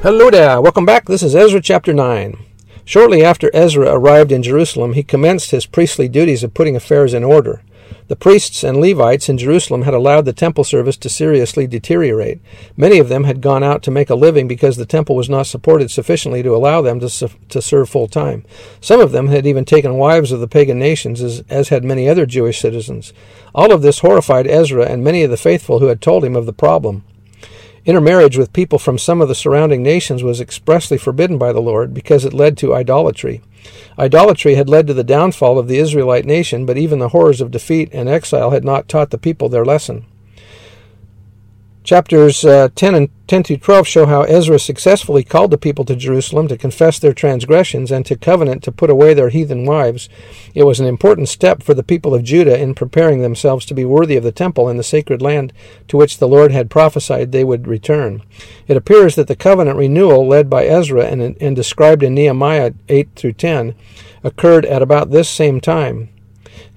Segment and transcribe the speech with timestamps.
[0.00, 1.06] Hello there, welcome back.
[1.06, 2.38] This is Ezra chapter 9.
[2.84, 7.24] Shortly after Ezra arrived in Jerusalem, he commenced his priestly duties of putting affairs in
[7.24, 7.62] order.
[8.06, 12.38] The priests and Levites in Jerusalem had allowed the temple service to seriously deteriorate.
[12.76, 15.48] Many of them had gone out to make a living because the temple was not
[15.48, 18.44] supported sufficiently to allow them to, su- to serve full time.
[18.80, 22.08] Some of them had even taken wives of the pagan nations, as, as had many
[22.08, 23.12] other Jewish citizens.
[23.52, 26.46] All of this horrified Ezra and many of the faithful who had told him of
[26.46, 27.02] the problem.
[27.88, 31.94] Intermarriage with people from some of the surrounding nations was expressly forbidden by the Lord
[31.94, 33.40] because it led to idolatry.
[33.98, 37.50] Idolatry had led to the downfall of the Israelite nation, but even the horrors of
[37.50, 40.04] defeat and exile had not taught the people their lesson.
[41.88, 45.96] Chapters uh, 10 and 10 to 12 show how Ezra successfully called the people to
[45.96, 50.10] Jerusalem to confess their transgressions and to covenant to put away their heathen wives.
[50.54, 53.86] It was an important step for the people of Judah in preparing themselves to be
[53.86, 55.54] worthy of the temple and the sacred land
[55.88, 58.20] to which the Lord had prophesied they would return.
[58.66, 63.08] It appears that the covenant renewal led by Ezra and, and described in Nehemiah 8
[63.16, 63.74] through 10
[64.22, 66.10] occurred at about this same time.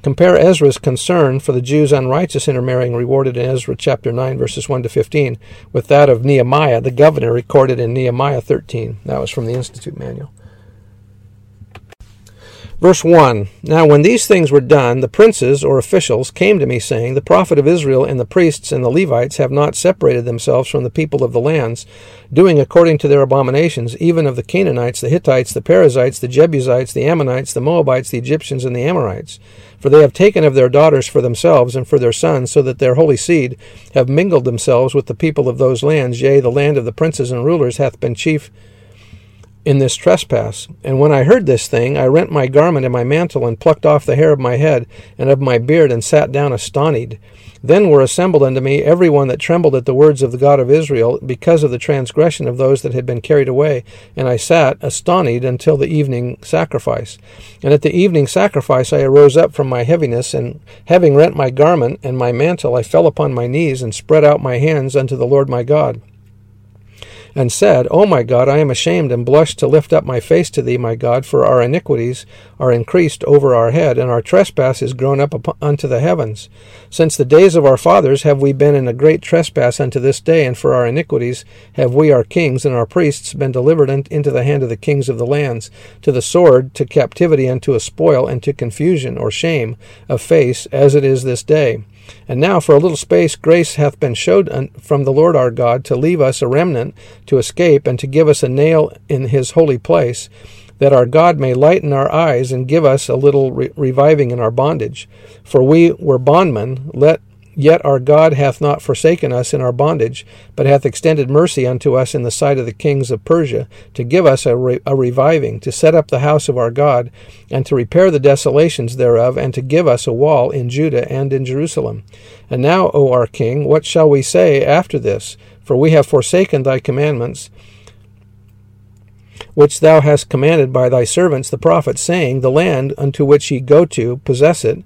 [0.03, 4.83] Compare Ezra's concern for the Jews' unrighteous intermarrying rewarded in Ezra chapter 9, verses 1
[4.83, 5.37] to 15,
[5.71, 8.99] with that of Nehemiah, the governor, recorded in Nehemiah 13.
[9.05, 10.31] That was from the Institute Manual.
[12.81, 16.79] Verse 1 Now when these things were done, the princes or officials came to me,
[16.79, 20.67] saying, The prophet of Israel and the priests and the Levites have not separated themselves
[20.67, 21.85] from the people of the lands,
[22.33, 26.91] doing according to their abominations, even of the Canaanites, the Hittites, the Perizzites, the Jebusites,
[26.91, 29.39] the Ammonites, the Moabites, the Egyptians, and the Amorites.
[29.79, 32.79] For they have taken of their daughters for themselves and for their sons, so that
[32.79, 33.57] their holy seed
[33.93, 36.19] have mingled themselves with the people of those lands.
[36.19, 38.49] Yea, the land of the princes and rulers hath been chief
[39.63, 40.67] in this trespass.
[40.83, 43.85] And when I heard this thing, I rent my garment and my mantle, and plucked
[43.85, 47.19] off the hair of my head and of my beard, and sat down astonied.
[47.63, 50.59] Then were assembled unto me every one that trembled at the words of the God
[50.59, 53.83] of Israel, because of the transgression of those that had been carried away.
[54.15, 57.19] And I sat astonied until the evening sacrifice.
[57.61, 61.51] And at the evening sacrifice I arose up from my heaviness, and having rent my
[61.51, 65.15] garment and my mantle, I fell upon my knees, and spread out my hands unto
[65.15, 66.01] the Lord my God
[67.33, 70.49] and said, O my God, I am ashamed and blush to lift up my face
[70.51, 72.25] to thee, my God, for our iniquities
[72.59, 76.49] are increased over our head, and our trespass is grown up unto the heavens.
[76.89, 80.19] Since the days of our fathers have we been in a great trespass unto this
[80.19, 84.31] day, and for our iniquities have we, our kings and our priests, been delivered into
[84.31, 85.71] the hand of the kings of the lands,
[86.01, 89.77] to the sword, to captivity, and to a spoil, and to confusion or shame
[90.09, 91.83] of face, as it is this day.
[92.27, 95.83] And now for a little space grace hath been showed from the Lord our God
[95.85, 96.95] to leave us a remnant
[97.27, 100.29] to escape, and to give us a nail in his holy place,
[100.79, 104.39] that our God may lighten our eyes and give us a little re- reviving in
[104.39, 105.07] our bondage.
[105.43, 107.21] For we were bondmen, let
[107.61, 111.93] Yet our God hath not forsaken us in our bondage, but hath extended mercy unto
[111.93, 114.95] us in the sight of the kings of Persia, to give us a, re- a,
[114.95, 117.11] reviving, to set up the house of our God,
[117.51, 121.31] and to repair the desolations thereof, and to give us a wall in Judah and
[121.31, 122.03] in Jerusalem.
[122.49, 125.37] And now, O our King, what shall we say after this?
[125.63, 127.51] For we have forsaken thy commandments,
[129.53, 133.59] which thou hast commanded by thy servants the prophets, saying, The land unto which ye
[133.59, 134.83] go to, possess it,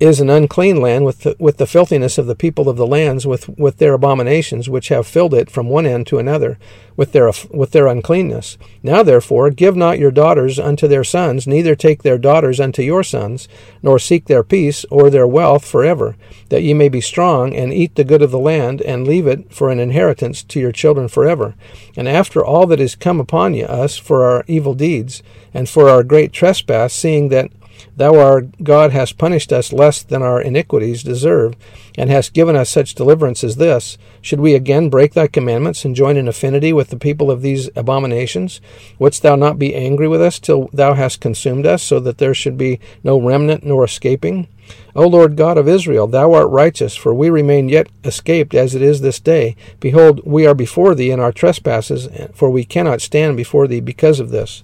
[0.00, 3.26] is an unclean land with the, with the filthiness of the people of the lands
[3.26, 6.58] with, with their abominations which have filled it from one end to another
[6.96, 8.56] with their with their uncleanness.
[8.82, 13.02] Now therefore give not your daughters unto their sons neither take their daughters unto your
[13.02, 13.48] sons
[13.82, 16.16] nor seek their peace or their wealth forever
[16.48, 19.52] that ye may be strong and eat the good of the land and leave it
[19.52, 21.54] for an inheritance to your children forever.
[21.96, 25.88] And after all that is come upon you us for our evil deeds and for
[25.88, 27.50] our great trespass seeing that
[27.96, 31.54] Thou, our God, hast punished us less than our iniquities deserve,
[31.96, 33.96] and hast given us such deliverance as this.
[34.20, 37.70] Should we again break thy commandments and join in affinity with the people of these
[37.76, 38.60] abominations?
[38.98, 42.34] Wouldst thou not be angry with us till thou hast consumed us, so that there
[42.34, 44.48] should be no remnant nor escaping?
[44.96, 48.80] O Lord God of Israel, thou art righteous, for we remain yet escaped as it
[48.80, 49.56] is this day.
[49.78, 54.20] Behold, we are before thee in our trespasses, for we cannot stand before thee because
[54.20, 54.62] of this.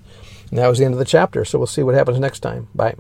[0.51, 2.69] And that was the end of the chapter, so we'll see what happens next time.
[2.75, 2.97] Bye.